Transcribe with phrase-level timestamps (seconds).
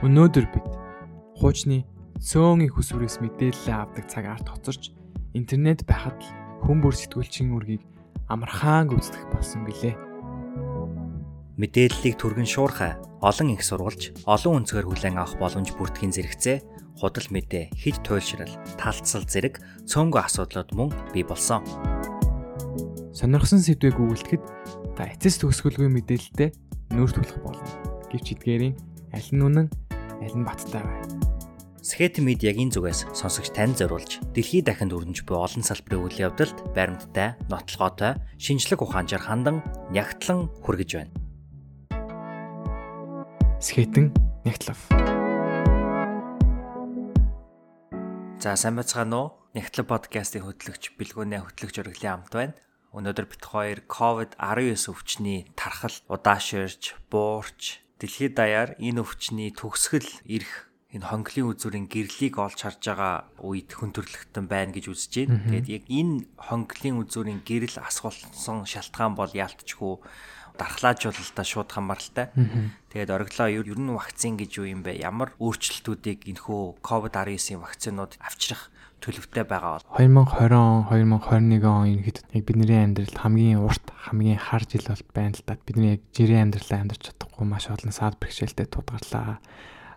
[0.00, 0.64] Өнөөдөр бид
[1.36, 1.84] хуучны
[2.24, 4.96] цөөнгийн хүсвэрээс мэдээлэл авдаг цаг арт хоцорч
[5.36, 6.32] интернет байхад л
[6.64, 7.84] хүн бүр сэтгүүлчийн үргийг
[8.32, 9.92] амархаан гүйцэтгэх болсон билээ.
[11.60, 16.56] Мэдээллийг түргэн шуурхай олон их сурвалж олон өнцгөр хүлээн авах боломж бүртгэхийн зэрэгцээ
[16.96, 21.60] худал мэдээ хэд туйлшрал талцсал зэрэг цөөнгөө асуудлууд мөн бий болсон.
[23.12, 24.44] Сонирхсан сэдвийг өгүүлэхэд
[24.96, 26.56] та эцэс төгсгөлгүй мэдээлэлтэй
[26.96, 27.68] нүүр тулах болно.
[28.08, 28.80] Гэвч эдгээрийн
[29.12, 29.68] аль нь үнэн
[30.20, 31.30] аль нь баттай вэ?
[31.80, 37.40] Скет медиагийн зүгээс сонсогч тань зориулж дэлхийд дахинд өрнөж буй олон салбарын үйл явдалд баримттай,
[37.48, 41.12] нотлогоотой, шинжлэх ухаанчаар хандан нягтлан хүргэж байна.
[43.64, 44.12] Скетэн
[44.44, 44.76] нягтлав.
[48.40, 49.28] За сайн байцгаана уу?
[49.56, 52.56] Нягтлав подкастын хөтлөгч Билгүүнээ хөтлөгч өргөлийн амт байна.
[52.92, 61.06] Өнөөдөр бит хоёр COVID-19 өвчний тархал удааширч, буурч, дэлхийд даяар энэ өвчний төгсгөл ирэх энэ
[61.06, 65.38] хонглын үзүүрийн гэрлийг олж харж байгаа үед хөндөрлөгтөн байна гэж үзэж байна.
[65.46, 69.94] Тэгээд яг энэ хонглын үзүүрийн гэрэл асгуулсан шалтгаан бол яалтчгүй
[70.58, 72.32] дархлаажуулалтаа шууд хамааралтай.
[72.90, 74.98] Тэгээд ориглоо ер нь вакцин гэж юу юм бэ?
[74.98, 78.69] Ямар өөрчлөлтүүдийг энэхүү COVID-19 вакцинууд авчрах
[79.00, 84.64] төлөвтэй байгаа бол 2020 он 2021 он ерөнхийдөө яг бидний амьдралд хамгийн урт хамгийн хар
[84.68, 85.56] жил бол байна л да.
[85.66, 89.40] Бидний яг жирийн амьдралаа амьдарч чадахгүй маш олон саад бэрхшээлтэй тулгарлаа.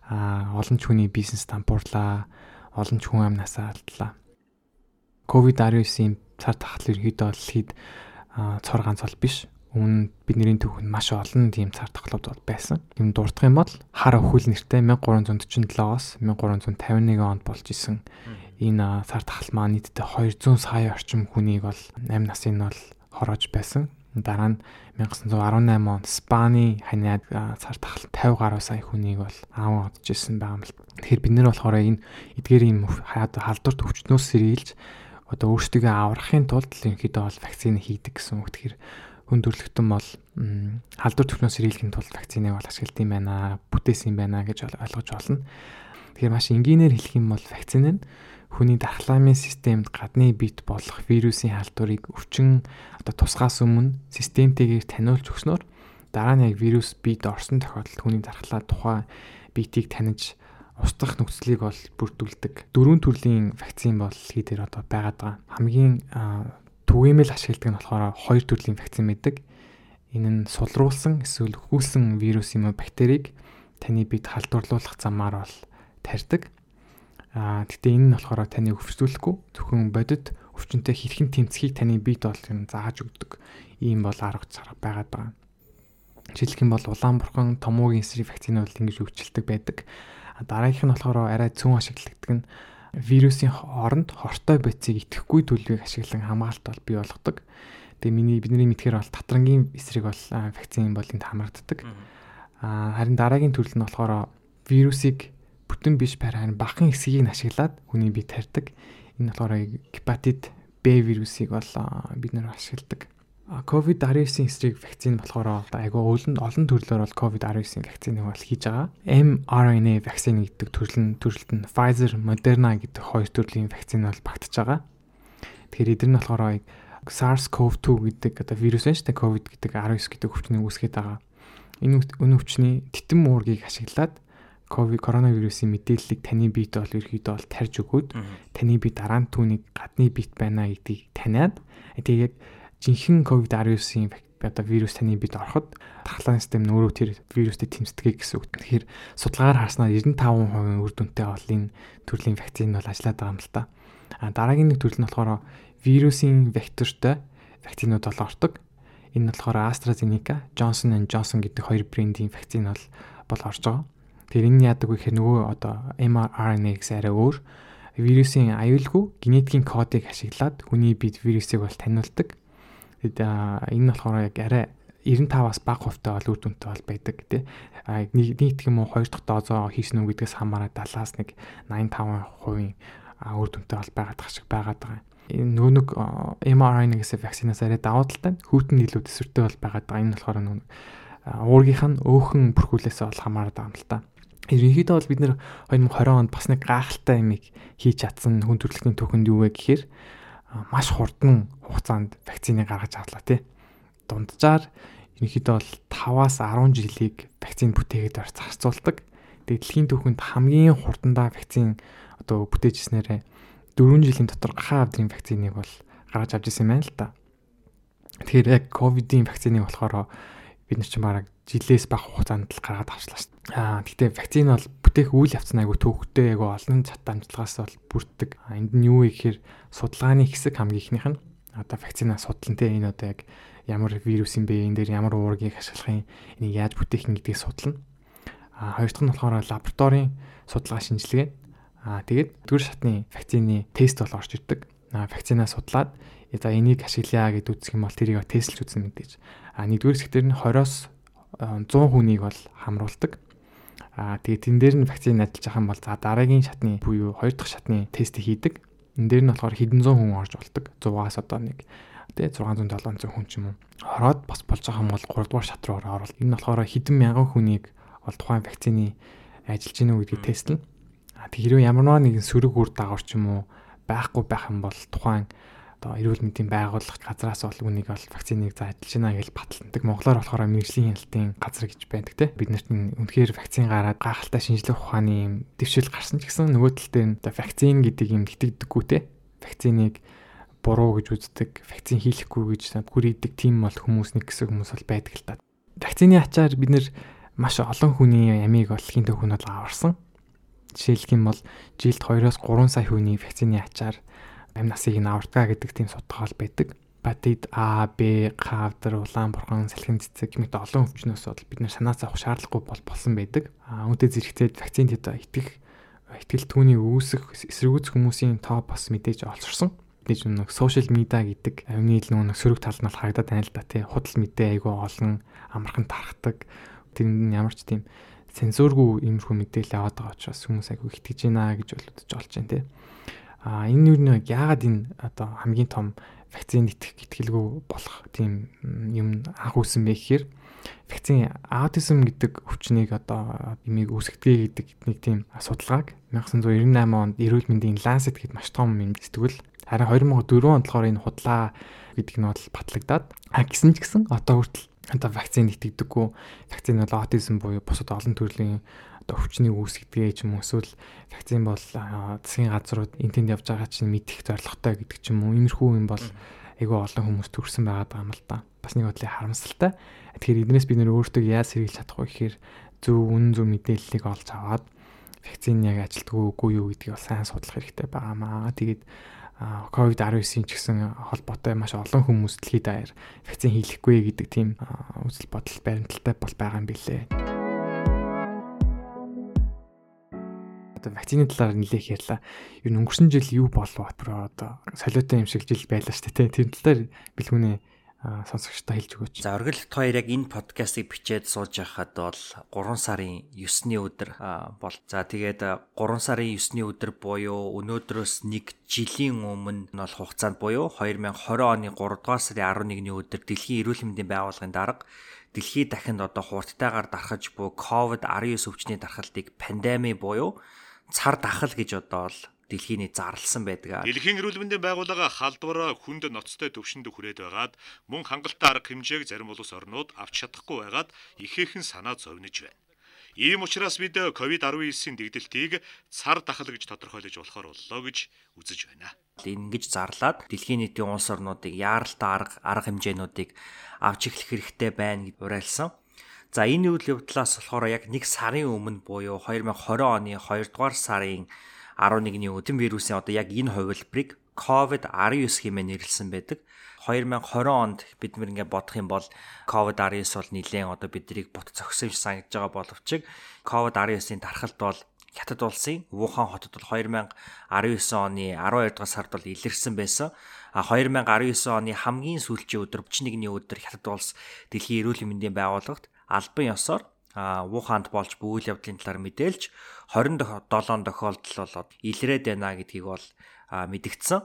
[0.07, 2.27] Аа олон ч хүний бизнес дампуурлаа.
[2.73, 4.15] Олон ч хүн амнасаа алдлаа.
[5.27, 7.69] COVID-19-ийн цар тахал ерөнхийдөө бол хэд
[8.63, 12.81] цор ганц бол биш өмнө бидний төвхөнд маш олон тийм цар тахлууд бол байсан.
[12.97, 18.05] Юм дурдах юм бол хар өхөл нэртэй 1347-оос 1351 онд болж исэн
[18.61, 20.05] энэ цар тахал маань нийтдээ
[20.37, 22.79] 200 сая орчим хүнийг бол 8 насын нь бол
[23.11, 23.89] хороож байсан.
[24.13, 24.61] Дараа нь
[25.01, 27.25] 1918 онд Спани ханиад
[27.57, 30.75] цар тахал 50 гаруй сая хүнийг бол аав одж исэн байгаа юм л.
[31.01, 32.03] Тэгэхээр бид нэр болохоор энэ
[32.37, 34.69] эдгээрийн халдварт өвчнөөс сэргийлж
[35.33, 38.53] одоо өөрсдөө аврахын тулд ерөнхийдөө бол вакцины хийдэг гэсэн үг.
[38.53, 38.75] Тэгэхээр
[39.29, 40.07] хүн төрөлхтөн бол
[40.99, 45.45] халдвар төвнөөс сэргийлэхийн тулд вакциныг бол ашигладаг юм байна, бүтээсэн юм байна гэж ойлгож болно.
[46.17, 47.99] Тэгэхээр маш энгийнээр хэлэх юм бол вакцин нь
[48.53, 52.61] хүний дархлаамын системд гадны бит болох вирусын халдварыг өвчин
[53.01, 55.61] одоо тусгаас өмнө системтэйгээр таниулж өгснөөр
[56.13, 59.09] дараа нь яг вирус биед орсон тохиолдолд хүний дархлаа тухайн
[59.57, 60.37] битийг таних
[60.77, 62.69] устгах нөхцөлийг бол бүрдүүлдэг.
[62.73, 65.41] Дөрвөн төрлийн вакцин бол хийдэр одоо байгаа.
[65.49, 66.05] Хамгийн
[66.93, 69.41] түгээмэл ашигладаг нь болохоор хоёр төрлийн вакцин байдаг.
[70.13, 73.33] Энэ нь сулруулсан эсвэл хүүлсэн вирус юм уу бактерийг
[73.81, 75.55] таны биед халдварлуулах замаар бол
[76.05, 76.53] тарьдаг.
[77.33, 82.37] Аа гэтээ энэ нь болохоор таныг өвсдүүлэхгүй зөвхөн бодит өвчнөд хэрхэн тэмцэхийг таны биед бол
[82.69, 83.41] зааж өгдөг.
[83.81, 85.33] Ийм бол арга царга байгаад байгаа.
[86.37, 89.89] Жишээлх юм бол улаан бурхан томоогийн эсрэг вакцины бол ингэж өвчлөлдөг байдаг.
[90.45, 92.45] Дараагийнх нь болохоор арай цөөн ашигладаг нь
[92.93, 97.41] вирусын оронд хортой бодисыг итгэхгүй төлөвийг ашиглан хамгаалалт бол бий болгодог.
[97.99, 101.79] Тэгээ миний бидний мэдхээр бол татрангийн эсрэг бол вакцин бол энд хамрагддаг.
[102.61, 104.29] Аа харин дараагийн төрөл нь болохоор
[104.69, 105.33] вирусыг
[105.65, 108.69] бүтэн биш байр харин бахан хэсгийг нь ашиглаад хүний бие тарьдаг.
[109.17, 109.53] Энэ болохоор
[109.89, 111.69] гепатит Б вирусыг бол
[112.19, 113.07] бид нэр ашигладаг.
[113.61, 118.89] COVID-19 эсрэг вакцин болохоор айгүй олон олон төрлөөр бол COVID-19 вакциныг бол хийж байгаа.
[119.05, 124.57] mRNA вакцин гэдэг төрөл нь төрөлд нь Pfizer, Moderna гэдэг хоёр төрлийн вакцин бол багтж
[124.57, 124.81] байгаа.
[125.69, 126.43] Тэгэхээр эдгээр нь болохоор
[127.05, 129.21] SARS-CoV-2 гэдэг одоо вирус байна шүү дээ.
[129.21, 131.17] COVID гэдэг 19 гэдэг өвчнийг үүсгэж байгаа.
[131.85, 134.17] Энэ өнө өвчний титэм уургийг ашиглаад
[134.73, 138.07] ковид коронавирусын мэдээллийг таны биед бол ерөөдөө бол тарж өгөөд
[138.57, 141.61] таны бие дараа нь түүнийг гадны биет байна гэдгийг таниад
[142.01, 142.33] тэгээд
[142.83, 144.11] жинхэнэ COVID-19-ийн
[144.43, 145.71] одоо вирус таны бид ороход
[146.03, 148.51] дархлааны систем нь өөрөө тэр вирустэй тэмцдэг гэсэн үг.
[148.51, 148.83] Тэгэхээр
[149.15, 151.71] судалгаагаар харснаар 95% үр дүнтэй бол энэ
[152.03, 153.61] төрлийн вакцин бол ажиллаад байгаа юм л та.
[154.19, 155.39] А дараагийн нэг төрөл нь болохоор
[155.87, 157.23] вирусын вектортой
[157.63, 158.59] вакцинууд бол ордог.
[159.15, 162.83] Энэ нь болохоор AstraZeneca, Johnson and Johnson гэдэг хоёр брендийн вакцин бол
[163.31, 163.87] бол орж байгаа.
[164.27, 167.39] Тэгэхээр энэ яадаг вэ гэхээр нөгөө одоо mRNA гэсэн арай өөр
[167.95, 172.33] вирусын аюулгүй генетикийн кодыг ашиглаад хүний биед вирусыг бол таниулдаг
[173.03, 174.65] Тэгэд энэ нь болохоор яг арай
[175.03, 177.43] 95-аас бага хувьтай бол үр дүнтэй бол байдаг тий.
[177.83, 181.35] А нийт юм уу хоёр дахь дозоо хийсэн үү гэдгээс хамаараа 70-аас нэг
[181.67, 182.79] 85%
[183.35, 185.03] үр дүнтэй бол байгаад шиг байгаад байгаа.
[185.27, 185.87] Энэ нөө нэг
[186.47, 190.03] mRNA гэсэн вакцинаас арай давуу талтай хүүтэн илүү төсвөртэй бол байгаад байгаа.
[190.07, 190.57] Энэ болохоор нөө
[191.23, 193.97] уургийнх нь өөхөн бүрхүүлээс бол хамаарат байгаа юм л та.
[194.51, 195.33] Ерөнхийдөө бол бид нэр
[195.71, 197.43] 2020 онд бас нэг гайхалтай юмыг
[197.79, 199.81] хийж чадсан хүн төрөлхтний төхөнд юу вэ гэхээр
[200.71, 203.41] маш хурдан хугацаанд вакциныг гаргаж авлаа тий.
[204.07, 204.69] Дунджаар
[205.17, 209.01] ерөнхийдөө бол 5-аас 10 жилийг вакцин бүтээгээд зарцуулдаг.
[209.49, 211.81] Тэгээд дэлхийн түүхэнд хамгийн хурдандаа вакцин
[212.21, 213.21] одоо бүтээжснээрээ
[213.75, 215.71] 4 жилийн дотор гахаа авдрын вакциныг бол
[216.13, 217.07] гаргаж авч ирсэн байна л да.
[218.21, 220.05] Тэгэхээр яг ковидын вакциныг болохоор
[220.69, 223.57] бид нар ч бараг жилээс бага хугацаанд л гаргаад авчлаа шүү дээ.
[223.59, 227.75] Аа гэхдээ вакцин бол бүтээх үйл явц нь айгүй төвхтэй айгүй олон чат амжилтгаас бол
[227.91, 228.29] бүрддэг.
[228.47, 229.37] Энд нь юу вэ гэхээр
[229.67, 231.19] судалгааны хэсэг хамгийн ихнийх нь
[231.51, 233.27] одоо вакцина судлан те энэ одоо яг
[233.67, 236.07] ямар вирус юм бэ энэ дээр ямар уургийг ашиглахын
[236.39, 237.75] энийг яаж бүтээх юм гэдгийг судлана.
[238.55, 240.09] Аа хоёр дахь нь болохоор лабораторийн
[240.47, 241.27] судалгаа шинжилгээ.
[241.83, 244.63] Аа тэгээд дөрөв шатны вакцины тест бол орж ирдэг.
[244.95, 245.91] Аа вакцинаа судлаад
[246.31, 249.11] за энийг ашиглая гэд үзэх юм бол тэрийг тестлж үзнэ мэдээж.
[249.53, 250.92] Аа нэгдүгээр хэсгээр нь 20-оос
[251.39, 253.17] 100 хүнийг бол хамруулдаг.
[253.97, 257.33] Аа тэгээд тэн дээр нь вакцин ажиллаж байгаа юм бол за дараагийн шатны буюу хоёр
[257.33, 258.61] дахь шатны тест хийдэг.
[258.97, 260.69] Энд дээр нь болохоор хэдэн зуун хүн орж болдог.
[260.81, 261.65] 100-аас одоо нэг
[262.13, 263.55] тэгээ 600 700 хүн ч юм уу.
[263.81, 266.95] Ороод бас болж байгаа юм бол 3 дугаар шат руу ороод энэ нь болохоор хэдэн
[266.97, 267.69] мянган хүнийг
[268.05, 268.93] бол тухайн вакцины
[269.49, 270.59] ажиллаж гинэ үү гэдгийг тестлэн.
[271.17, 273.41] А тэг хэрвээ ямар нэгэн сөрөг үр дагавар ч юм уу
[273.89, 275.25] байхгүй байх юм бол тухайн
[275.83, 279.81] одоо эрүүл мэндийн байгууллага газраас бол үнийг бол вакциныг за ажиллаж байна гэж баталдаг.
[279.83, 282.31] Монголоор болохоор мэрэгжлийн хяналтын газар гэж байдаг те.
[282.31, 286.91] Бид нарт үнэхээр вакцин гараад гайхалтай шинжлэх ухааны юм дэвшил гарсан ч гэсэн нөгөө тал
[286.95, 288.97] дээр одоо вакцин гэдэг юм итгэдэггүй те.
[289.43, 289.99] Вакциныг
[290.63, 295.13] буруу гэж үздэг, вакцин хийхгүй гэж хүрээдэг тийм бол хүмүүс нэг хэсэг хүмүүс бол байдаг
[295.19, 295.33] л та.
[295.75, 296.85] Вакцины ачаар бид нэр
[297.35, 299.99] маш олон хүний амийг олохын төвхөн бол аварсан.
[300.71, 301.39] Жишээлх юм бол
[301.75, 303.99] жилд 2-оос 3 сая хүний вакцины ачаар
[304.53, 306.77] амь насыг нь авардгаа гэдэг тийм судалгаа байдаг.
[307.03, 312.15] Батид А, Б, Кавдар, Улаанбурхан, Салхин цэцэг гэмэт олон өвчнөөс бол бид нар санаа зовох
[312.15, 313.51] шаардлагагүй бол болсон байдаг.
[313.67, 315.59] А үүнтэй зэрэгцээд вакцинд итгэх
[316.15, 319.75] итгэл түүний үүсэх эсэргүүцэх хүмүүсийн тоо бас мэдээж олсорсон.
[320.07, 323.51] Мэдээж нэг сошиал медиа гэдэг авны ил нэг сөрөг тал нь бол харагдаад байна л
[323.51, 323.83] да тий.
[323.83, 326.47] Худал мэдээ айгүй олон амархан тархдаг.
[326.95, 327.83] Тэр нь ямар ч тийм
[328.31, 332.63] цензургүй иймэрхүү мэдээлэл аваад байгаа учраас хүмүүс айгүй итгэж байна гэж болоод болж байна тий.
[333.43, 335.87] А энэ юу нэг яагаад энэ одоо хамгийн том
[336.33, 338.49] вакцин итгэх итгэлгүй болох тийм
[338.89, 340.23] юм анх үүсэн бэ гэхээр
[340.89, 347.77] вакцин аутизм гэдэг өвчнийг одоо имийг үүсгэдэг гэдэг нэг тийм судалгааг 1998 онд эрүүл мэндийн
[347.83, 349.37] Lancet гэд маш том юм сэтгүүл
[349.67, 351.53] харин 2004 онд болохоор энэ худлаа
[351.99, 356.07] гэдэг нь бол батлагдаад а гисэн ч гэсэн одоо хүртэл одоо вакцин итгэдэггүй
[356.51, 358.59] вакцин бол аутизм буюу бусад олон төрлийн
[359.03, 360.71] одоо өвчнийг үүсгэдэг ч юм уу эсвэл
[361.11, 365.69] вакцин бол засгийн газрууд энтэнд явж байгаа чинь мэдих зорилготой гэдэг ч юм уу иймэрхүү
[365.83, 366.05] юм бол
[366.59, 368.47] айгүй олон хүмүүс төрсэн байгаа юм л да.
[368.63, 369.71] Бас нэг бодлын харамсалтай.
[370.15, 372.35] Тэгэхээр эднээс бид нөр өөртөө яаж сэргийлж чадахгүй гэхээр
[372.79, 374.63] зөв үнэн зөв мэдээллийг олж аваад
[375.23, 378.51] вакцин яг ажилтгүй үгүй юу гэдгийг сайн судлах хэрэгтэй байгаамаа.
[378.55, 378.81] Тэгээд
[379.43, 382.91] COVID-19-ийн ч гэсэн холбоотой маш олон хүмүүс дэлхийд даяар
[383.27, 384.55] вакцин хийлэхгүй гэдэг тийм
[385.03, 387.32] үзэл бодол баримталтай бол байгаа юм билээ.
[390.83, 392.19] Одоо вакцины талаар нэлээх ярьлаа.
[392.67, 396.35] Ер нь өнгөрсөн жил юу болов бро одоо солиотой юм шиг жил байлаа шүү дээ.
[396.35, 396.81] Тэр талаар
[397.15, 397.55] бэлгүүнээ
[398.03, 399.15] сонсогчтой хэлж өгөөч.
[399.23, 402.19] За оргил хоёр яг энэ подкастыг бичээд сууж байхад бол
[402.51, 404.09] 3 сарын 9-ны өдөр
[404.59, 404.75] бол.
[404.91, 410.67] За тэгээд 3 сарын 9-ны өдөр буюу өнөөдрөөс 1 жилийн өмнө нь бол хугацаанд буюу
[410.67, 414.83] 2020 оны 3 дугаар сарын 11-ний өдөр Дэлхийн эрүүл мэндийн байгууллагын дарга
[415.31, 420.37] дэлхийд дахинд одоо хурдтайгаар дарахж буй COVID-19 өвчний дархалтыг пандеми буюу
[420.91, 423.87] цар дахал гэж одоо л дэлхийний зарлсан байдаг.
[423.87, 427.53] Дэлхийн эрүүл мэндийн байгууллага халдвар хүнд ноцтой төвшөнд хүрээд байгаад
[427.89, 432.59] мөн хангалттай арга хэмжээг зарим улс орнууд авч чадахгүй байгаад ихээхэн санаа зовниж байна.
[433.13, 438.09] Ийм учраас бид COVID-19-ийн дэгдэлтийг цар дахал гэж тодорхойлож болохоор боллоо гэж
[438.41, 438.89] үзэж байна.
[439.21, 443.37] Ингэж зарлаад дэлхийн нийтийн улс орнуудыг яаралтай арга арга хэмжээнүүдийг
[443.85, 445.69] авч эхлэх хэрэгтэй байна гэж уриалсан.
[446.33, 451.29] За энэ үйл явдлаас болохоор яг 1 сарын өмнө буюу 2020 оны 2 дугаар сарын
[451.77, 456.41] 11-ний өдөн вирусын одоо яг энэ хувилбарыг COVID-19 хэмээн нэрлсэн байдаг.
[456.89, 457.21] 2020
[457.53, 459.05] онд бид мөр ингээд бодох юм бол
[459.45, 463.05] COVID-19 бол нэлээд одоо биднийг бут зөксөн санагдж байгаа боловч
[463.45, 464.79] COVID-19-ийн тархалт бол
[465.13, 467.13] Хятад улсын Вухан хотод бол 2019
[467.93, 470.09] оны 12 дугаар сард бол илэрсэн байсан.
[470.49, 474.17] А 2019 оны хамгийн сүүлчийн өдөр 31-ний өдөр Хятад улс
[474.49, 476.83] Дэлхийн эрүүл мэндийн байгууллагт албан ёсоор
[477.13, 479.53] Вуханд болж буй үйл явдлын талаар мэдээлж
[479.93, 483.05] 27 тохиолдол болоод илрээд байна гэдгийг бол
[483.53, 484.21] мэдгдсэн.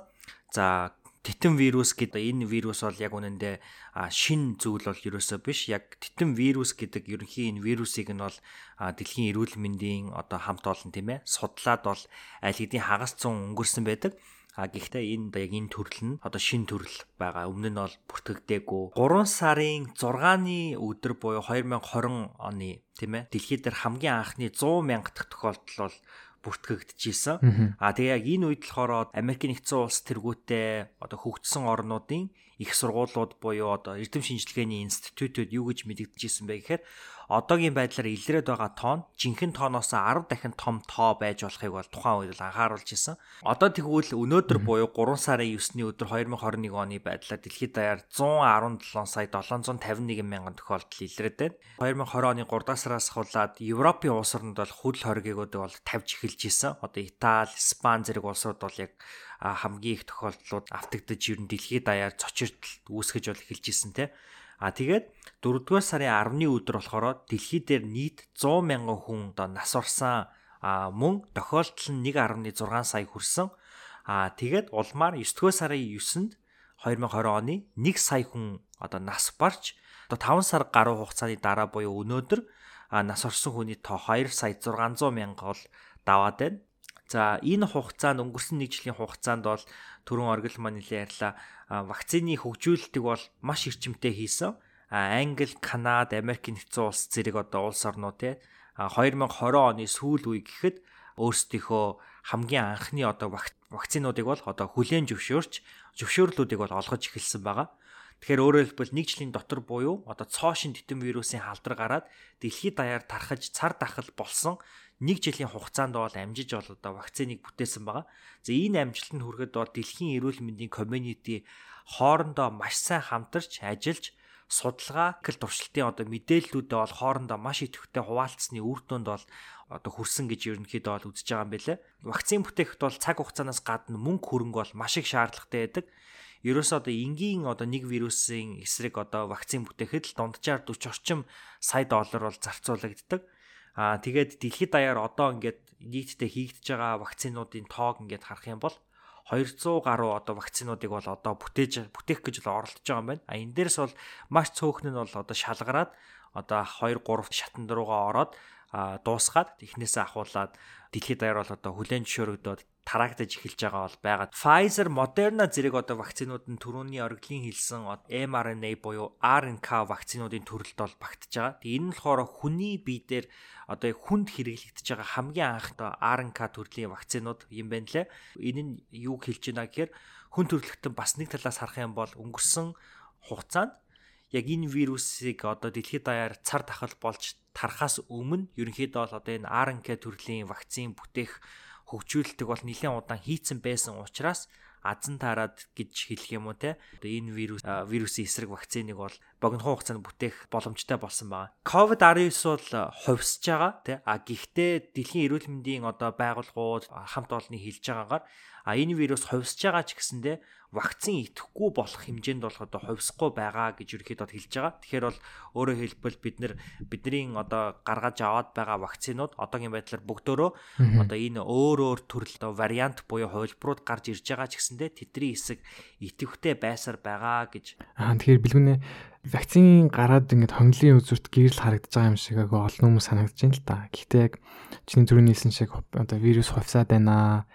[0.56, 3.60] За титэн вирус гэдэг энэ вирус бол яг үнэндээ
[4.08, 5.68] шин зүйл бол ерөөсөө биш.
[5.68, 8.38] Яг титэн вирус гэдэг ерөнхийн энэ вирусыг нь бол
[8.80, 12.02] дэлхийн эрүүл мэндийн одоо хамт олон тийм ээ судлаад бол
[12.40, 14.16] аль хэдийн хагас цун өнгөрсөн байдаг.
[14.58, 17.46] А гэхдээ энэ яг энэ төрөл нь одоо шин төрөл байгаа.
[17.46, 18.98] Өмнө нь бол бүртгэгдээгүй.
[18.98, 25.14] 3 сарын 6-ны өдөр буюу 2020 оны тийм ээ дэлхийд дээр хамгийн анхны 100 мянга
[25.14, 25.96] дахь тохиолдол бол
[26.42, 27.78] бүртгэгдчихсэн.
[27.78, 33.38] А тэгээ яг энэ үед болохоор Америк нэгдсэн улс тэргүүтээ одоо хөгжсөн орнуудын их сургуулиуд
[33.38, 36.82] буюу одоо эрдэм шинжилгээний институтууд юу гэж мэдэгдэжсэн бэ гэхээр
[37.28, 42.24] одоогийн байдлаар илрээд байгаа тоон жинхэнэ тооноос 10 дахин том тоо байж болохыг бол тухайн
[42.24, 43.20] үед анхааруулж исэн.
[43.44, 49.28] Одоо тэгвэл өнөөдөр буюу 3 сарын 9-ний өдөр 2021 оны байдлаар дэлхийд даяар 117 сая
[49.28, 51.56] 751 мянган тохиолдол илрээд байна.
[52.08, 56.40] 2020 оны 3 дахь сараас хулаад Европын улс орнууд бол хөл хоригуудыг бол тавьж эхэлж
[56.48, 56.80] исэн.
[56.80, 58.96] Одоо Итали, Испани зэрэг улсууд бол яг
[59.40, 64.10] хамгийн их тохиолдлууд автагдаж ер нь дэлхийд даяар цочирдол үүсгэж бол эхэлж исэн те.
[64.58, 69.70] А тэгээд 4-р сарын 10-ны өдөр болохоор дэлхий дээр нийт 100 мянган хүн одоо нас
[69.78, 70.26] орсон
[70.58, 73.54] а мөн тохиолдол нь 1.6 сая хүрсэн.
[74.02, 76.32] А тэгээд улмаар 9-р сарын 9-нд
[76.82, 79.78] 2020 оны 1 сая хүн одоо нас барж
[80.10, 82.40] одоо 5 сар гаруй хугацааны дараа буюу өнөөдөр
[83.06, 85.62] нас орсон хүний тоо 2 сая 600 мянга бол
[86.02, 86.58] даваад байна.
[87.08, 89.64] За энэ хугацаанд өнгөрсөн нэг жилийн хугацаанд бол
[90.04, 91.32] түрүүн оргил маань нэлээ ярьлаа
[91.88, 94.52] вакцины хөгжүүлэлтийг бол маш эрчимтэй хийсэн.
[94.92, 98.40] Англи, Канада, Америк нэгдсэн улс зэрэг одоо улс орнууд те
[98.76, 99.24] 2020
[99.56, 100.84] оны сүүл үе гэхэд
[101.16, 101.86] өөрсдийнхөө
[102.28, 103.32] хамгийн анхны одоо
[103.72, 105.64] вакцинуудыг бол одоо хүлээн зөвшөөрч
[105.96, 107.68] зөвшөөрлүүдийг бол олгож эхэлсэн байгаа.
[108.18, 112.04] Тэгэхээр өөрөөр хэлбэл нэг жилийн дотор буюу одоо цоошин титэм вирусын халдвар гараад
[112.42, 114.58] дэлхийд даяар тархаж цар тахал болсон
[114.98, 118.06] нэг жилийн хугацаанд бол амжиж бол одоо вакциныг бүтээсэн байгаа.
[118.42, 121.46] За энэ амжилтанд хүрэхэд бол дэлхийн эрүүл мэндийн community
[121.86, 124.12] хоорондоо маш сайн хамтарч ажиллаж
[124.48, 129.24] судалгаа гэл туршилтын одоо мэдээллүүдээ бол хоорондоо маш идэвхтэй хуваалцсны үр дүнд бол
[129.68, 131.78] одоо хүрсэн гэж ерөнхийдөө бол үзэж байгаа юм байлээ.
[132.08, 135.86] Вакцин бүтээхэд бол цаг хугацаанаас гадна мөнгө хөрөнгө бол маш их шаардлагатай байдаг.
[136.48, 141.20] Ерөөсөө одоо энгийн одоо нэг вирусын эсрэг одоо вакцин бүтээхэд л дунджаар 40 орчим
[141.60, 143.20] сая доллар бол зарцуулагддаг.
[143.74, 148.76] Аа тэгээд дэлхийд даяар одоо ингээд нийтдээ хийгдэж байгаа вакцинуудын тоог ингээд харах юм бол
[149.28, 153.22] 200 гаруй одоо вакцинуудыг бол одоо бүтээж бүтээх гэж л оролдож байгаа юм байна.
[153.28, 153.94] А энэ дээрс бол
[154.32, 155.90] маш цөөхн нь бол одоо шалгараад
[156.32, 158.32] одоо 2 3 шатанд руугаа ороод
[159.04, 160.52] дуусгаад эхнээсээ ахуулаад
[160.92, 164.28] дэлхийд даяар бол одоо хүлэн зөвшөөрөгдөөд тараагдаж эхэлж байгаа бол байгаа.
[164.32, 170.96] Pfizer, Moderna зэрэг одоо вакцинууд нь түрүүний оргилын хэлсэн mRNA буюу RNK вакцинуудын төрөлд бол
[170.96, 171.60] багтж байгаа.
[171.60, 173.26] Тэгээ энэ нь болохоор хүний бие дээр
[173.68, 178.06] одоо хүнд хэрэглэгдэж байгаа хамгийн анх RNK төрлийн вакцинууд юм байна лээ.
[178.40, 179.92] Энэ нь юу хэлж байна гэхээр
[180.32, 182.72] хүн төрөлхтөн бас нэг талаас харах юм бол өнгөрсөн
[183.28, 183.76] хугацаанд
[184.32, 189.48] яг энэ вирусыг одоо дэлхийд даяар цар тахал болж тарахаас өмнө ерөнхийдөө бол одоо энэ
[189.48, 191.40] RNK төрлийн вакцин бүтээх
[191.88, 194.46] хөгжүүлэлтийг бол нэлээд удаан хийцэн байсан учраас
[194.82, 196.78] азан таарад гэж хэлэх юм уу те.
[196.98, 201.52] Одоо энэ вирус вирусын эсрэг вакциныг бол богино хугацаанд бүтээх боломжтой болсон байгаа.
[201.66, 203.92] COVID-19 бол хувьсж байгаа те.
[204.06, 208.24] А гэхдээ дэлхийн эрүүл мэндийн одоо байгууллагууд хамт олонны хэлж байгаагаар
[208.68, 210.36] а энэ вирус хувьсж байгаа ч гэсэндээ
[210.68, 214.74] вакцин идэхгүй болох хэмжээнд бол одоо хувьсахгүй байгаа гэж ерөөхдөө хэлж байгаа.
[214.84, 215.20] Тэгэхээр бол
[215.56, 216.52] өөрөөр хэлбэл бид нэр
[216.84, 220.52] бидний одоо гаргаж аваад байгаа вакцинууд одоогийн байдлаар бүгдөө
[221.08, 225.32] одоо энэ өөр өөр төрөл одоо вариант буюу хувилбарууд гарч ирж байгаа ч гэсэндээ тэдний
[225.32, 225.58] хэсэг
[226.04, 227.80] идэвхтэй байсаар байгаа гэж.
[227.96, 228.74] Аа тэгэхээр бэлгүнэ
[229.24, 233.56] вакцин гараад ингээд хонглын үзүүрт гэрэл харагдаж байгаа юм шиг агай олон хүмүүс санагдаж байна
[233.56, 233.76] л да.
[233.88, 234.34] Гэхдээ яг
[234.84, 237.48] чиний түрүүний хэлсэн шиг одоо вирус хувьсаад байна.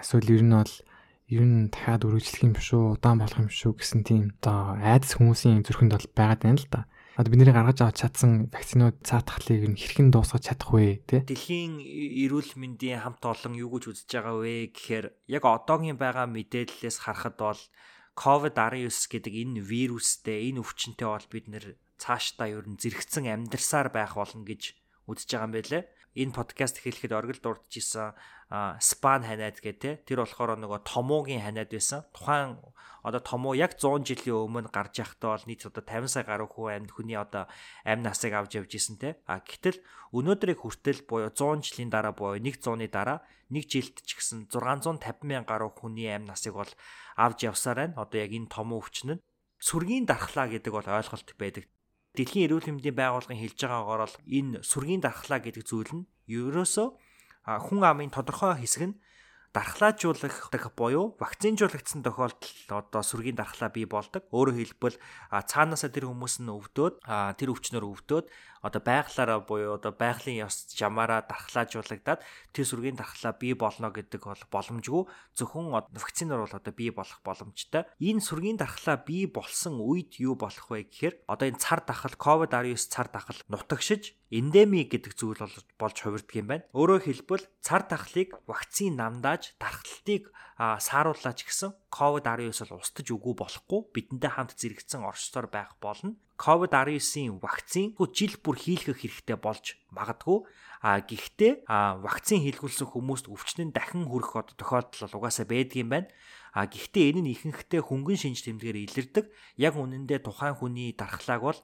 [0.00, 0.72] Эсвэл ер нь бол
[1.30, 5.62] ер нь дахиад үргэлжлэх юм шүү, удаан болох юм шүү гэсэн тийм одоо айдас хүмүүсийн
[5.62, 6.90] зүрхэнд бол байгаад байна л да.
[7.14, 11.22] Одоо бидний гаргаж авч чадсан вакцинууд цаатахлыг нь хэрхэн дуусгаж чадах вэ те?
[11.22, 16.98] Дэлхийн эрүүл мэндийн хамт олон юу гэж үзэж байгаа вэ гэхээр яг одоогийн байгаа мэдээллээс
[17.04, 17.60] харахад бол
[18.18, 21.64] COVID-19 гэдэг энэ вирустэй, энэ өвчнөд бол бид нэр
[22.00, 24.74] цаашдаа ер нь зэрэгцэн амьдарсаар байх болно гэж
[25.06, 25.82] үзэж байгаа юм байлээ.
[26.18, 28.18] Энэ подкаст эхлэхэд оргил дурдж исэн
[28.82, 32.02] спан ханиад гэ тэ тэр болохоор нөгөө томоогийн ханиад байсан.
[32.10, 32.58] Тухайн
[33.06, 36.82] одоо томоо яг 100 жилийн өмнө гарч явахдаа бол нийт одоо 50 сая гаруй хүн
[36.82, 37.46] амьд хүний одоо
[37.86, 39.22] амь насыг авч явж исэн тэ.
[39.30, 39.78] А гэтэл
[40.10, 43.22] өнөөдрийг хүртэл буюу 100 жилийн дараа буюу 100-ны дараа
[43.54, 46.72] нэг жилд ч гэсэн 650 мянган гаруй хүний амь насыг бол
[47.14, 48.02] авч явсаар байна.
[48.02, 49.22] Одоо яг энэ томоо өвчин нь
[49.62, 51.70] сүргийн дархлаа гэдэг бол ойлголт байдаг.
[52.16, 56.88] Дэлхийн эрүүл мэндийн байгууллагын хэлж байгаагаар бол энэ сүргийн дархлаа гэдэг зүйл нь ерөөсөө
[57.46, 58.98] хүн амын тодорхой хэсэг нь
[59.54, 64.22] дархлаажуулах буюу вакцинжуулагдсан тохиолдолд одоо сүргийн дархлаа бий болдог.
[64.30, 64.98] Өөрөөр хэлбэл
[65.30, 67.02] цаанаасаа тэр хүмүүс нь өвдөөд
[67.34, 68.26] тэр өвчнөр өвдөөд
[68.60, 72.20] одоо байглаараа буюу одоо байгалийн ёс жамаараа дархлаажуулагдаад
[72.52, 75.02] тэр сүргийн дархлаа бий болно гэдэг бол боломжгүй
[75.36, 77.88] зөвхөн вакцинаар бол одоо бий болох боломжтой.
[77.98, 82.76] Энэ сүргийн дархлаа бий болсон үед юу болох вэ гэхээр одоо энэ цар дахал COVID-19
[82.76, 85.42] цар дахал нутагшиж эндеми гэдэг зүйл
[85.74, 86.64] болж хувирдаг юм байна.
[86.70, 94.30] Өөрөөр хэлбэл цар тахлыг вакцин намдааж дархлалтыг саарууллаач гэсэн COVID-19 бол устж үгүй болохгүй бидэндээ
[94.30, 96.14] хамт зэрэгцэн оршсоор байх болно.
[96.40, 100.48] COVID-19-ийн вакцин жил бүр хийлгэх хэрэгтэй болж магадгүй.
[100.80, 106.08] А гэхдээ вакцин хийлгүүлсэн хүмүүст өвчнөн дахин хүрэх тохиолдол угаасаа байдгийн байна.
[106.56, 109.28] А гэхдээ энэ нь ихэнхдээ хөнгөн шинж тэмдгээр илэрдэг.
[109.60, 111.60] Яг үнэндээ тухайн хүний дархлааг бол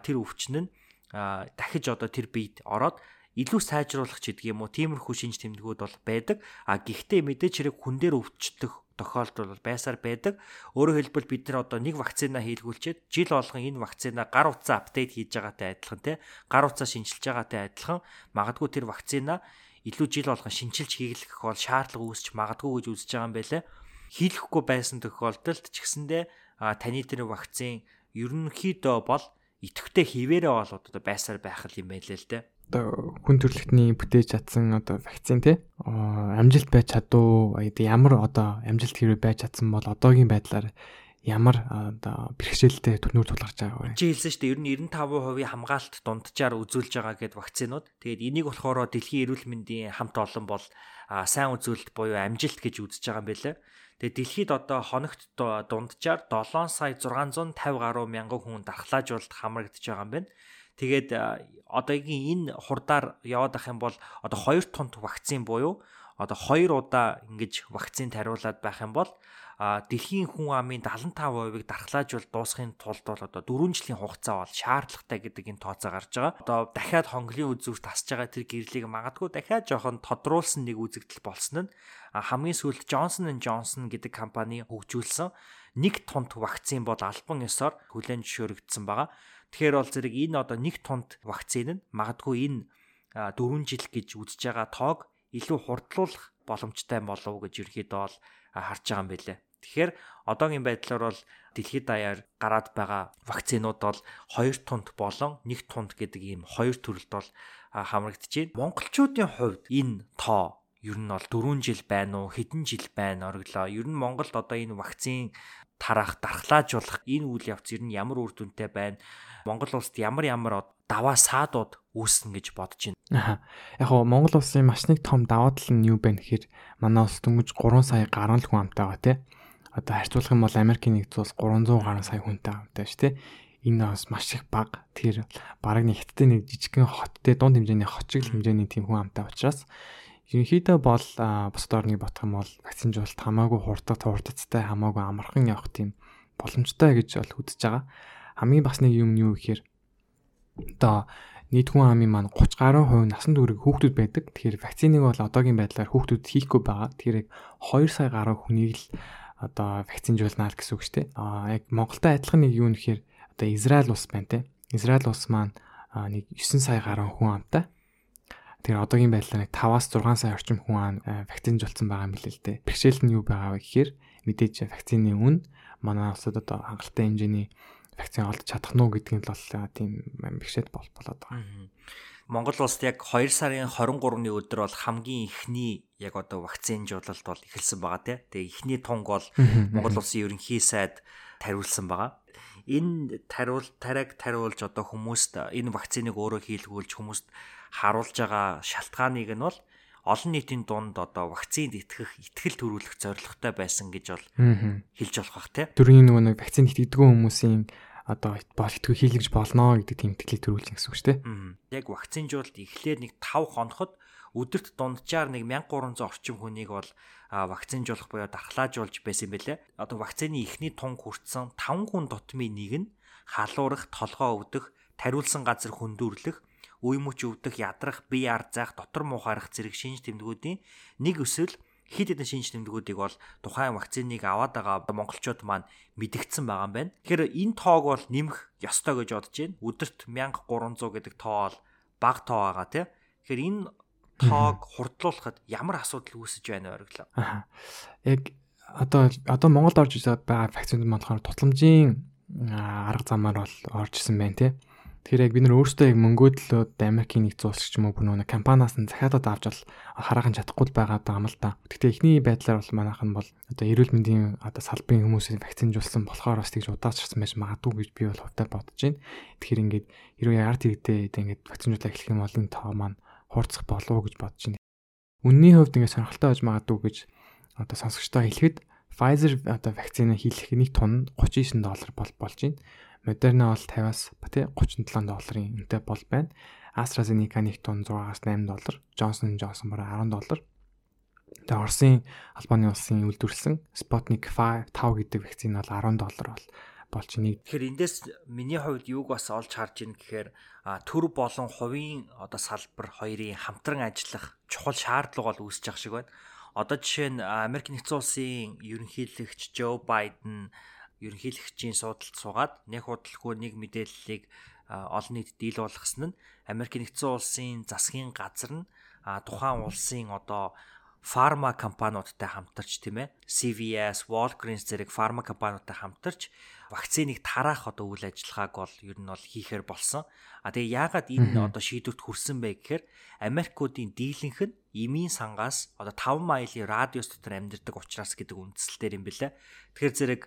[0.00, 0.72] тэр өвчнөн нь
[1.12, 2.96] дахиж одоо тэр биед ороод
[3.36, 7.76] илүү сайжруулах ч гэдэг юм уу тиймэрхүү шинж тэмдгүүд бол байдаг а гэхдээ мэдээч хэрэг
[7.76, 10.40] хүн дээр өвчтөх тохиолдол бол байсаар байдаг.
[10.72, 15.14] Өөрөөр хэлбэл бид нар одоо нэг вакцина хийлгүүлчихэд жил болгон энэ вакцина гар утсаа апдейт
[15.14, 16.16] хийж байгаатай адилхан тий
[16.48, 18.00] гар утсаа шинжилж байгаатай адилхан
[18.32, 19.44] магадгүй тэр вакцина
[19.86, 23.62] илүү жил болгон шинжилж хийлгэх бол шаардлага үүсч магадгүй гэж үзэж байгаа юм байлаа.
[24.16, 26.22] Хийлгэхгүй байсан тохиолдолд ч гэсэндээ
[26.80, 27.86] таны тэр вакцин
[28.16, 29.24] ерөнхийдөө бол
[29.60, 32.42] идэвхтэй хിവэрэ бол одоо байсаар байх юм байлээ л дээ.
[32.66, 39.22] Одоо хүн төрөлхтний бүтээж чадсан одоо вакцин те амжилт байж чадуу ямар одоо амжилт хэрэг
[39.22, 40.74] байж чадсан бол одоогийн байдлаар
[41.26, 43.98] ямар одоо бэрхшээлтэй төрнөр тулгарч байгаа вэ?
[43.98, 47.86] Чи хэлсэн шүү дээ ер нь 95% хамгаалалт дунджаар үзүүлж байгаа гэд вакцинууд.
[47.98, 50.64] Тэгээд энийг болохоор дэлхийн эрүүл мэндийн хамт олон бол
[51.10, 53.54] сайн үзүүлэлт буюу амжилт гэж үзэж байгаа юм байлээ.
[53.98, 60.12] Тэгээ дэлхийд одоо хоногт дунджаар 7 сая 650 гаруй мянган хүн дархлаажуулалт хамрагдаж байгаа юм
[60.14, 60.28] байна.
[60.76, 61.08] Тэгээд
[61.66, 65.82] одоогийн энэ хурдаар яваад ах юм бол одоо 2 тонн вакцин буюу
[66.16, 69.10] одоо 2 удаа ингэж вакцин тариулаад байх юм бол
[69.56, 75.44] дэлхийн хүн амын 75%-ыг дархлаажуул дуусгахын тулд бол одоо 4 жилийн хугацаа бол шаардлагатай гэдэг
[75.48, 76.36] энэ тооцоо гарч байгаа.
[76.44, 81.56] Одоо дахиад хонглын үзүүр тасж байгаа тэр гэрлийг магадгүй дахиад жоохон тодруулсан нэг үзэгдэл болсон
[81.64, 81.72] нь
[82.12, 85.32] хамгийн сүүлд Johnson Johnson гэдэг компани хөгжүүлсэн
[85.80, 89.08] нэг тонт вакцин бол албан ёсоор хүлээн зөвшөөрөгдсөн байгаа.
[89.50, 92.60] Тэгэхээр бол зэрэг энэ одоо нэг тонт вакцин нь магадгүй энэ
[93.16, 94.98] 4 жил гэж үзэж байгаа тоог
[95.32, 98.16] илүү хурдлуулах боломжтой болов гэж ерөөдөө бол
[98.52, 99.34] харж байгаа юм билэ.
[99.62, 99.90] Тэгэхээр
[100.30, 101.20] одоогийн байдлаар бол
[101.56, 103.98] дэлхийд даяар гараад байгаа вакцинууд бол
[104.36, 107.28] 2 тонт болон 1 тонт гэдэг ийм хоёр төрөлд бол
[107.72, 108.56] хамрагдаж байна.
[108.60, 113.66] Монголчуудын хувьд энэ тоо ер нь бол 4 жил байна уу хэдэн жил байна ориглоо.
[113.66, 115.32] Ер нь Монголд одоо энэ вакцин
[115.82, 118.96] тараах, дархлаажуулах энэ үйл явц ер нь ямар үр дүнтэй байна?
[119.46, 123.40] Монгол улсад ямар ямар даваа саадууд үүснэ гэж бодож байна.
[123.78, 126.50] Яг гоо Монгол улсын маш нэг том даваа тал нь юу байна гэхээр
[126.82, 129.18] манай улс дөнгөж 3 сая гаруй хүн амтай байгаа тийм
[129.76, 133.18] одоо харьцуулах юм бол Америкийн нэгдсэн улс 300 гаруй сая хүнтэй амтай шүү дээ.
[133.68, 134.86] Энэ бас маш их бага.
[134.96, 135.28] Тэр
[135.60, 139.68] бараг нэг хятадын нэг жижигхэн хоттой дунд хэмжээний хочиг хэмжээний тийм хүн амтай учраас
[140.32, 141.06] ерөнхийдөө бол
[141.52, 145.92] бусад орныг бодох юм бол вакцинжуулалт хамаагүй хурдан хурдцтай хамаагүй амархан явах тийм
[146.40, 147.84] боломжтой гэж бол үзэж байгаа.
[148.36, 149.60] Хамгийн бас нэг юм нь юу гэхээр
[150.76, 151.08] одоо
[151.50, 154.24] нийт хүн амын маань 30 гаруй хувь насан туршид хүүхдүүд байдаг.
[154.34, 156.90] Тэгэхээр вакциныг бол одоогийн байдлаар хүүхдүүд хийхгүй байгаа.
[156.98, 158.84] Тэгэхээр 2 сая гаруй хүнийг л
[159.40, 161.06] одоо вакцинжуулнаа гэсэн үг шүү дээ.
[161.14, 163.00] Аа яг Монголтой адилхан нэг юу нэхэр
[163.36, 164.38] одоо Израиль улс байна те.
[164.72, 165.54] Израиль улс маань
[165.94, 167.64] нэг 9 сая гаруй хүн амтай.
[168.66, 172.56] Тэгэхээр одоогийн байдлаар нэг 5-аас 6 сая орчим хүн вакцинжуулсан байгаа юм билээ л дээ.
[172.66, 173.90] Бэрхшээл нь юу байгаа вэ гэхээр
[174.26, 175.46] мэдээж вакцины үн
[175.84, 177.46] манай улсад одоо хангалттай хэмжээний
[177.96, 181.42] вакцин олж чадах нь уу гэдгийг л бол тийм бэрхшээл бол болоод байгаа.
[182.26, 187.78] Монгол улсад яг 2 сарын 23-ны өдөр бол хамгийн ихний яг одоо вакцинжуулалт бол эхэлсэн
[187.78, 188.18] байгаа тий.
[188.34, 189.26] Тэгээ ихний тунг бол
[189.70, 191.06] Монгол улсын ерөнхий сайд
[191.38, 192.18] тариулсан байгаа.
[192.66, 197.30] Энэ тариул тариг тариулж одоо хүмүүст энэ вакциныг өөрөө хийлгүүлж хүмүүст
[197.78, 199.58] харуулж байгаа шалтгааныг нь бол
[200.06, 204.26] олон нийтийн дунд одоо вакцинд итгэх, итгэл төрүүлэх зорилготой байсан гэж бол
[204.94, 205.66] хэлж болох бах тий.
[205.74, 207.66] Төрийн нөгөө нэг вакцинд итгэдэггүй хүмүүсийн
[208.06, 211.18] одоо бол итгэв хийлгэж болно гэдэг тийм итгэлийг төрүүлнэ гэсэн үг шүү дээ.
[211.74, 213.92] Яг вакцинжуулалт эхлээд нэг 5 хоноход
[214.30, 216.90] өдөрт дунджаар нэг 1300 орчим хүнийг бол
[217.34, 219.58] вакцинжуулах буюу дархлаажуулж байсан бэлээ.
[219.74, 222.86] Одоо вакцины ихний тунг хүртсэн 5 хүн дотмын нэг нь
[223.26, 226.38] халуурах, толгоо өвдөх, тариулсан газар хөндөөрлөх,
[226.86, 230.62] үе мөч өвдөх, ядрах, бие ар заах, дотор муухаарах зэрэг шинж тэмдгүүдийн
[231.02, 236.66] нэг өсвөл хид хідэн шинж тэмдгүүдийг бол тухайн вакциныг аваад байгаа монголчууд маань мэдгдсэн байгаа
[236.66, 236.90] юм байна.
[237.06, 239.58] Тэгэхээр энэ тоог бол нэмэх ёстой гэж бодож байна.
[239.62, 241.56] Өдөрт 1300 гэдэг тоо бол
[242.02, 242.86] бага тоо байгаа тийм.
[243.22, 243.60] Тэгэхээр энэ
[244.18, 247.06] тоог хурдлуулахад ямар асуудал үүсэж байна вэ.
[247.14, 247.46] Аа.
[248.02, 248.34] Яг
[248.66, 252.02] одоо одоо Монголд орж байгаа вакцины болохоор тусламжийн
[252.50, 254.52] арга замаар бол орж исэн байна тийм.
[255.06, 258.26] Тэгэхээр яг бид нар өөрсдөө яг мөнгөдлөөд Америкийн нэгдсэн улс ч юм уу бүр нэг
[258.26, 259.62] компаниас нь захиалаад авч бол
[260.02, 261.54] хараахан чадахгүй байгаа юм л да.
[261.70, 266.50] Гэхдээ эхний байдлаар бол манайхан бол одоо эрүүл мэндийн одоо салбарын хүмүүсийн вакцинжуулсан болохоор бас
[266.50, 268.98] тэгж удаачрсан байж магадгүй гэж би бол хувьдаа бодож байна.
[269.38, 269.86] Тэгэхээр ингээд
[270.18, 272.98] хэрвээ арт иргэдээ ингээд вакцинжуулах эхлэх юм бол энэ тоо маань
[273.30, 274.62] хуурцах болов уу гэж бодож байна.
[275.22, 276.96] Үнний хувьд ингээд сонирхолтой байж магадгүй гэж
[277.54, 278.58] одоо сонсогчдоо хэлэхэд
[278.96, 282.58] Pfizer одоо вакцины хийх нэг тонн 39 доллар бол болж байна.
[283.06, 286.34] Moderna бол 50-аас тий 37 долларын үнэтэй бол байна.
[286.74, 290.40] AstraZeneca нэг тонн 6-аас 8 доллар, Johnson Johnson бараг 10 доллар.
[291.46, 292.02] Тэгээ Оросын
[292.34, 296.44] Албаны улсын үйлдвэрлэсэн Sputnik 5 5 гэдэг вакцин бол 10 доллар бол
[296.90, 297.46] болж нэг.
[297.46, 297.94] Тэгэхээр эндээс
[298.26, 300.28] миний хувьд юуг бас олж харж ийн гэхээр
[300.86, 306.10] төр болон хувийн одоо салбар хоёрын хамтран ажиллах чухал шаардлага бол үүсэж ах шиг байна.
[306.56, 310.50] Одоо жишээ нь Америк нэгдсэн улсын ерөнхийлөгч Joe Biden
[311.06, 314.22] ерөнхийлөгчийн суудалд суугаад нэг худалгүй нэг мэдээллийг
[314.68, 316.18] олон нийтэд дийлуулгасан нь
[316.50, 318.68] Америк нэгдсэн улсын засгийн газар нь
[319.26, 320.54] тухайн улсын одоо
[321.06, 326.34] фарма компаниудтай хамтарч тийм ээ CVS, Walgreens зэрэг фарма компаниудтай хамтарч
[326.74, 330.02] вакциныг тараах одоо үйл ажиллагааг бол ер нь бол хийхээр болсон.
[330.46, 332.82] А тэгээ яагаад энэ одоо шийдвэрт хүрсэн бэ гэхээр
[333.18, 339.02] Америкуудын дийлэнх нь эмийн сангаас одоо 5 майлын радиус дотор амьдардаг учраас гэдэг үндсэлтээр юм
[339.02, 339.34] бэлээ.
[339.74, 340.22] Тэгэхээр зэрэг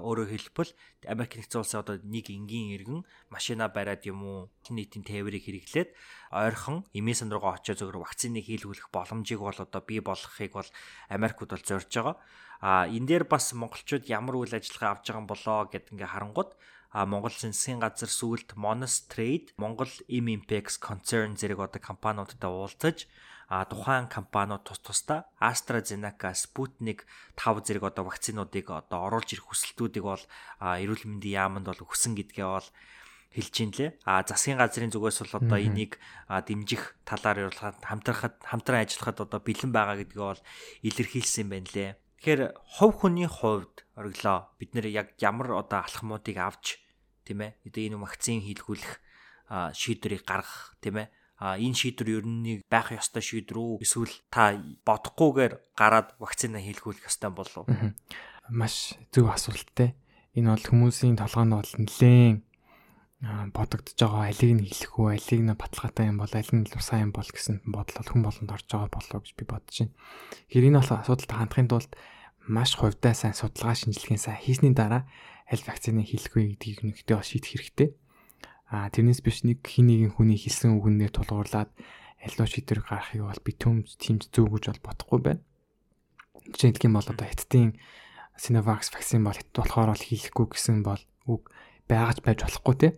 [0.00, 0.72] өөрөөр хэлбэл
[1.12, 4.38] Америк нэгдсэн улсын одоо нэг энгийн иргэн машина бариад юм уу
[4.72, 5.90] нийтийн тээврийг хэрэглээд
[6.32, 10.70] ойрхон эмийн сан руугаа очиж зөвхөн вакциныг хийлгүүлэх боломжийг бол одоо бий болгохыг бол
[11.12, 12.16] Америкууд бол зорж байгаа.
[12.64, 16.50] А энэ дээр бас монголчууд ямар үйл ажиллагаа авч байгаа юм болоо гэд ингээ харангууд
[16.90, 23.06] а Монгол Засгийн газар сүүлд Monos Trade, Монгол Im Impex Concern зэрэг одоо компаниудтай уулзаж
[23.50, 30.06] а тухайн компаниуд тус тусдаа AstraZeneca, Sputnik 5 зэрэг одоо вакцинуудыг одоо оруулж ирэх хүсэлтүүдийг
[30.06, 30.22] бол
[30.62, 32.68] эрүүл мэндийн яамд бол өгсөн гэдгээ бол
[33.34, 33.90] хэлж ин лээ.
[34.06, 37.50] А засгийн газрын зүгээс бол одоо энийг дэмжих талаар
[37.82, 40.42] хамтрахад хамтран ажиллахад одоо бэлэн байгаа гэдгээ бол
[40.86, 41.90] илэрхийлсэн байна лээ.
[42.20, 46.76] Тэгэхээр хов хүний хувьд ориглоо бид нэр яг ямар одоо алхмуудыг авч
[47.24, 49.00] тийм ээ энэ вакцин хийлгүүлэх
[49.48, 51.08] шийдвэрийг гаргах тийм ээ
[51.40, 53.72] а энэ шийдвэр ер нь байх ёстой шийдвэр үү?
[53.80, 54.52] Эсвэл та
[54.84, 57.96] бодохгүйгээр гараад вакцина хийлгүүлэх ёстой болов уу?
[58.52, 59.96] Маш зөв асуулттай.
[60.36, 62.44] Энэ бол хүмүүсийн толгойд бол нэлээд
[63.20, 67.12] бодогдож байгаа алийг нь хэлэх үү алийг нь баталгаатай юм бол аль нь сайн юм
[67.12, 69.92] бол гэсэн бодол хүн болгонд орж байгаа болов гэж би бодож байна.
[70.48, 71.90] Тэгэхээр энэ бол асуудалтай хандахын тулд
[72.48, 75.04] маш хувьдаа сайн судалгаа шинжилгээ сайн хийсний дараа
[75.52, 77.88] аль вакцины хийх вэ гэдгийг нэгдээ бас шийдэх хэрэгтэй.
[78.72, 81.68] Аа тэрнээс биш нэг хин нэгэн хүний хэлсэн үгнээр тулгуурлаад
[82.24, 85.44] аль шийдвэр гаргахыг бол би төм тэмж зөв гэж бол бодохгүй байна.
[86.56, 87.76] Жишээ нь бол одоо хятадын
[88.40, 91.52] Sinovac вакцин бол хятад болохоор бол хийхгүй гэсэн бол үг
[91.84, 92.88] байгаж байж болохгүй те.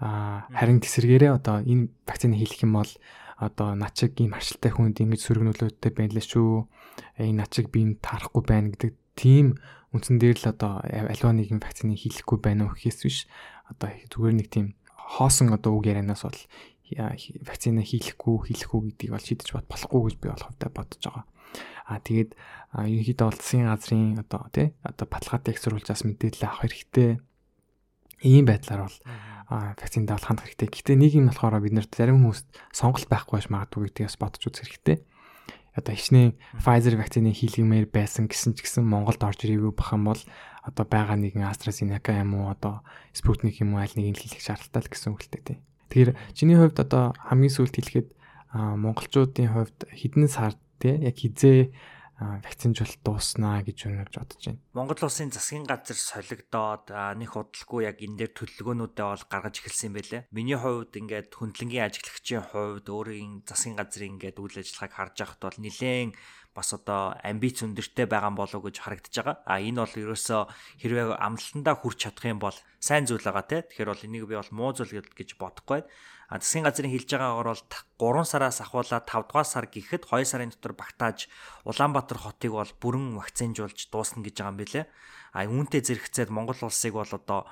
[0.00, 2.92] Харин тэсэргээрээ одоо энэ вакцины хийх юм бол
[3.36, 6.64] одоо начиг ийм аршилтай хүнд ингэж сөргнөлөөдтэй байна л шүү.
[7.20, 9.60] Энэ начиг би энэ таарахгүй байна гэдэг тийм
[9.92, 13.18] үндсэн дээр л одоо альва нэгэн вакцины хийхгүй байна уу гэхээс биш
[13.68, 16.40] одоо зүгээр нэг тийм хоосон одоо үг ярианаас бол
[17.44, 21.24] вакцина хийхгүй хийхгүй гэдгийг бол шийдэж бод болохгүй гэж би бол хувьдаа бодож байгаа.
[21.90, 22.30] Аа тэгээд
[22.74, 27.10] ерөнхийдөө улсын газрын одоо тий одоо баталгаатай их сурвалжаас мэдээлэл авах хэрэгтэй.
[28.20, 28.98] Ийм байдлаар бол
[29.50, 30.68] вакцинд авах хандах хэрэгтэй.
[30.70, 34.68] Гэхдээ нэг юм болохоор бид нарт зарим хүмүүст сонголт байхгүй байж магадгүй гэдгээс бодож үзэх
[34.70, 35.02] хэрэгтэй.
[35.74, 40.22] Одоо хичнээн Pfizer вакцины хийлгэмээр байсан гэсэн ч гэсэн Монголд орж ирээгүй бах юм бол
[40.66, 42.82] одоо байгаа нэгэн AstraZeneca юм уу одоо
[43.14, 45.58] Sputnik юм уу аль нэгийг хийлгэх шаардлагатай л гэсэн үгтэй тийм.
[45.90, 48.08] Тэгэхээр чиний хувьд одоо хамгийн сүүлд хэлэхэд
[48.54, 51.70] монголчуудын хувьд хэдэн сар тийм яг хизээ
[52.20, 54.60] вакцинжуулалт дууснаа гэж өнөж бодож байна.
[54.76, 59.96] Монгол улсын засгийн газар солигдоод нэг худалгүй яг энэ дээр төлөвлөгөөнүүдээ бол гаргаж эхэлсэн юм
[59.96, 60.22] байлээ.
[60.28, 65.58] Миний хувьд ингээд хөндлөнгийн ажиглагчийн хувьд өөрийн засгийн газрын ингээд үйл ажиллагааг харж байхад бол
[65.64, 66.12] нэлээд
[66.54, 69.36] бас одоо амбиц өндөртэй байгаа болов гэж харагдаж байгаа.
[69.46, 70.40] А энэ бол ерөөсөө
[70.82, 73.62] хэрвээ амлалтандаа хүрч чадах юм бол сайн зүйл байгаа те.
[73.70, 75.86] Тэгэхээр бол энийг би бол муу зүйл гэж бодохгүй.
[76.30, 80.78] Засгийн газрын хэлж байгаагаар бол 3 сараас ахуулаад 5 дугаар сар гэхэд 2 сарын дотор
[80.78, 81.26] багтааж
[81.66, 84.82] Улаанбаатар хотыг бол бүрэн вакцинжуулж дуусна гэж байгаа юм билэ.
[85.34, 87.50] А үүнтэй зэрэгцээд Монгол улсыг бол одоо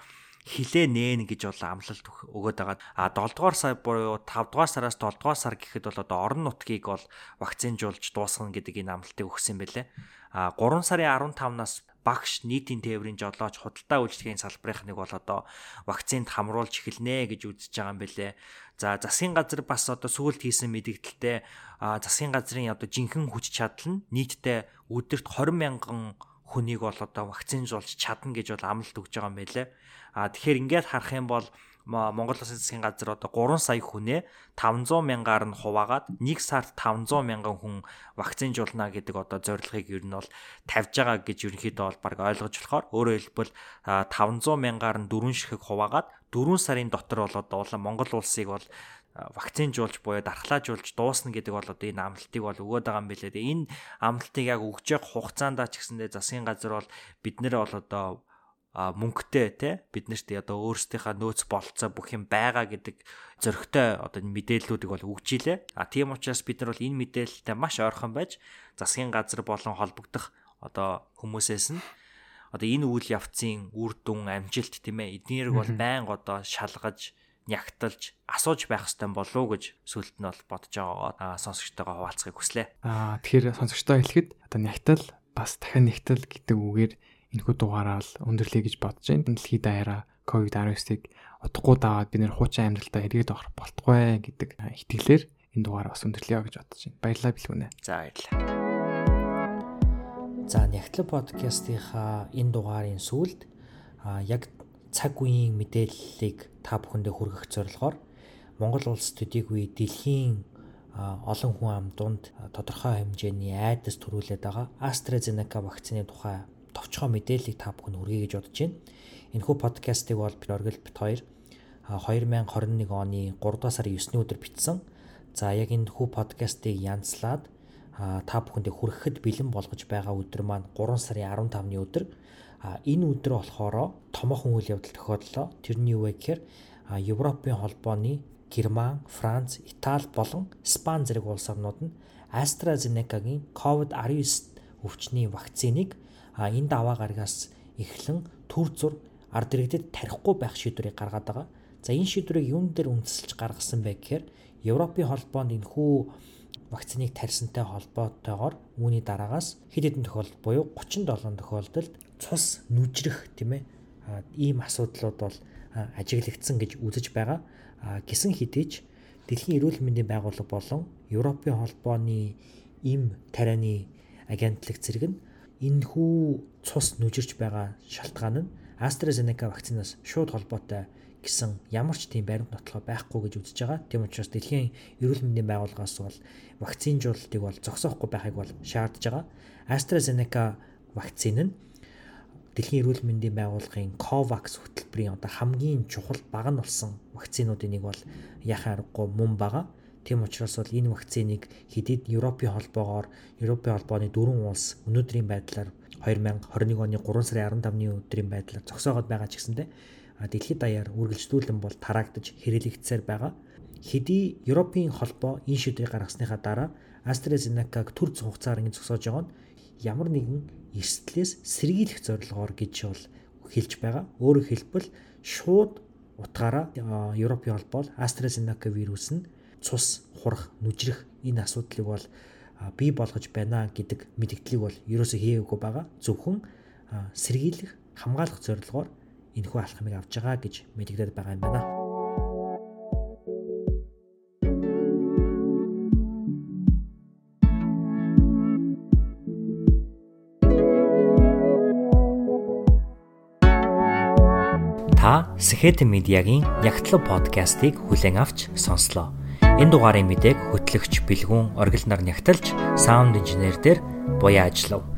[0.48, 2.78] хилээ нээн гэж бол амлалт өгөөд байгаа.
[2.96, 6.42] А 7 дугаар сар буюу 5 дугаар сараас 7 дугаар сар гэхэд бол одоо орон
[6.48, 7.04] нутгийг бол
[7.37, 9.87] вакцинжуулж дуусгана гэдэг энэ амлалтыг өгсөн байлээ.
[10.32, 15.44] А 3 сарын 15-наас багш нийтийн тээврийн жолооч худалдаа үйлчлэгийн салбарынхныг бол одоо
[15.84, 18.32] вакцинд хамруулж эхэлнэ гэж үзэж байгаа юм бэлээ.
[18.80, 21.44] За засгийн газар бас одоо сүүлд хийсэн мэдээлэлтэй
[21.80, 26.16] засгийн газрын одоо жинхэнэ хүч чадал нь нийтдээ өдөрт 20 мянган
[26.48, 29.66] хүнийг бол одоо вакцинжуулж чадна гэж бол амлалт өгж байгаа юм байлээ.
[30.16, 31.46] А тэгэхээр ингээд харах юм бол
[31.88, 34.20] Монгол Улсын засгийн газар одоо 3 сая хүнээ
[34.61, 37.80] 500 мянгаар нь хуваагаад 1 сард 500 мянган хүн
[38.12, 40.28] вакцинжуулна гэдэг одоо зорилгыг ер нь бол
[40.68, 43.52] тавьж байгаа гэж ерөнхийдөө бол баг ойлгож болохоор өөрөөр хэлбэл
[43.88, 48.66] 500 мянгаар нь дөрвөн ширхэг хуваагаад 4 сарын дотор бол одоо Монгол улсыг бол
[49.35, 53.35] вакцинжуулж буюу дархлаажуулж дуусна гэдэг бол одоо энэ амлалтыг бол өгөөд байгаа юм билээ.
[53.35, 53.64] Энэ
[53.98, 56.88] амлалтыг яг өгж явах хугацаанд ч гэсэндээ засгийн газар бол
[57.22, 58.07] бид нэр бол одоо
[58.78, 63.02] мөнгөтэй те бид нарт одоо өөрсдийнхээ нөөц болцоо бүх юм байгаа гэдэг
[63.42, 65.59] зөрөгтэй одоо мэдээллүүдийг бол өгж илээ.
[65.74, 68.38] А тийм учраас бид нар бол энэ мэдээлэлтэй маш ойрхон байж
[68.78, 70.31] засгийн газар болон холбогдох
[70.62, 71.83] одоо хүмүүсээс нь
[72.54, 78.12] одоо энэ үйл явцын үр дүн амжилт тийм ээ эднэрийг бол байнга одоо шалгаж нягталж
[78.28, 82.66] асууж байх хэрэгтэй болов уу гэж сүлд нь бол бодож байгаа сонсогчтойгоо хуваалцахыг хүслээ.
[82.84, 86.92] Аа тэгэхээр сонсогчтой хэлэхэд одоо нягтал бас дахин нягтал гэдэг үгээр
[87.32, 89.26] энэхүү дугаараа л өндөрлөе гэж бодож байна.
[89.32, 91.02] Дэлхийд даяараа COVID-19-ыг
[91.48, 95.22] утгагүй даваад бид нэр хуучин амьдралтаа эргээд авах болтугай гэдэг итгэлээр
[95.56, 97.00] энэ дугаараа бас өндөрлөё гэж бодож байна.
[97.00, 97.66] Баярлалаа бэлгүнэ.
[97.80, 98.68] За баярлалаа.
[100.48, 103.44] За Нягтлаг подкастынхаа энэ дугаарын сүүлд
[104.24, 104.48] яг
[104.92, 107.96] цаг үеийн мэдээллийг та бүхэндээ хүргэх зорилгоор
[108.59, 110.42] Монгол улс төдийгүй дэлхийн
[110.98, 116.42] олон хүн ам дунд тодорхой хэмжээний айдас төрүүлээд байгаа AstraZeneca вакцины тухай
[116.74, 118.74] товчхон мэдээллийг та бүхэнд хүргэе гэж бодож байна.
[119.35, 121.22] Энэхүү подкастыг бол оргил бит 2
[121.88, 124.83] 2021 оны 3 дугаар сарын 9-ний өдөр бичсэн.
[125.38, 127.46] За яг энэ хүү подкастыг янзлаад
[128.27, 132.05] та бүхэндээ хүрэхэд бэлэн болгож байгаа өдөр маань 3 сарын 15-ны өдөр.
[132.62, 135.47] Энэ өдөр болохоор томоохон үйл явдал тохиоллоо.
[135.62, 136.40] Тэрний юу вэ гэхээр
[137.07, 138.18] Европын холбооны
[138.51, 141.94] Герман, Франц, Итали болон Испани зэрэг улс орнууд нь
[142.33, 145.97] AstraZeneca-гийн COVID-19 өвчний вакциныг
[146.35, 148.94] а энэ даваа гарагаас эхлэн төр зур
[149.31, 151.47] ард иргэдэд тарихгүй байх шийдвэрийг гаргаад байгаа.
[151.83, 154.25] За энэ шийдвэрийг юун дээр үндэслэж гаргасан бэ гэхээр
[154.64, 155.94] Европын холбоонд энэхүү
[156.70, 163.62] вакциныг тарьсантай холбоотойгоор үүний дараагаас хэд хэдэн тохиолдолд буюу 37 тохиолдолд цус нүжрэх тийм ээ
[164.37, 165.37] ийм асуудлууд бол
[165.96, 167.40] ажиглагдсан гэж үзэж байгаа.
[168.09, 168.72] Гисэн хэдий ч
[169.28, 172.33] Дэлхийн эрүүл мэндийн байгууллага болон Европын холбооны
[172.81, 173.85] им тарианы
[174.24, 175.20] агентлаг зэрэг нь
[175.61, 178.50] энэхүү цус нүжирч байгаа шалтгаан нь
[178.81, 180.88] AstraZeneca вакцинаас шууд холбоотой
[181.22, 183.81] гэсэн ямар ч тийм баримт нотлохоо байхгүй гэж үзэж байгаа.
[183.90, 184.70] Тийм учраас дэлхийн
[185.02, 186.18] эрүүл мэндийн байгууллагаас бол
[186.62, 189.24] вакцинжуулалтыг бол зогсоохгүй байхыг бол шаардж байгаа.
[189.66, 190.57] AstraZeneca
[190.94, 191.52] вакцин нь
[192.54, 198.00] дэлхийн эрүүл мэндийн байгууллагын COVAX хөтөлбөрийн одоо хамгийн чухал баг нь болсон вакцинуудын нэг бол
[198.42, 199.64] яхаа аргагүй мөн байгаа.
[200.02, 203.07] Тийм учраас бол энэ вакциныг хэдийд Европын холбоогоор
[203.38, 205.68] Европын холбооны дөрвөн улс өнөөдрийн байдлаар
[206.02, 209.64] 2021 оны 3 сарын 15-ны өдрийн байдлаар зогсоогоод байгаа ч гэсэндэ
[210.18, 213.33] дэлхийд даяар үргэлжлүүлэн бол тараагдж хэрэглэгдсээр байгаа.
[213.78, 216.68] Хэдий Европын холбоо энэ шийдвэрийг гаргасныхаа дараа
[217.07, 219.33] AstraZeneca-г төр хугацаар ингэ зогсоож байгаа нь
[219.87, 220.40] ямар нэгэн
[220.74, 223.02] эрсдлээс сэргийлэх зорилгоор гэж бол
[223.46, 224.04] хэлж байгаа.
[224.18, 224.88] Өөрөөр хэлбэл
[225.22, 225.78] шууд
[226.18, 226.74] утгаараа
[227.14, 229.26] Европын холбоо AstraZeneca вирус нь
[229.62, 232.04] цус хурах нүжрэх энэ асуудлыг бол
[232.76, 235.87] бий болгож байна гэдэг мэдгдлийг бол ерөөсөө хийгээгүй байгаа.
[236.02, 236.42] Зөвхөн
[237.14, 238.88] сэргийлэх, хамгаалах зорилгоор
[239.38, 241.62] энэхүү алхмыг авч байгаа гэж мэдэгдээд байгаа юм байна.
[254.98, 259.14] Та Сэхэт медиагийн Ягтлав подкастыг хүлээн авч сонслоо.
[259.62, 263.79] Энэ дугаарын мэдээг хөтлөгч Бэлгүн оргил нар нягталж саунд инженер дээр
[264.20, 264.97] буяа ажиллав.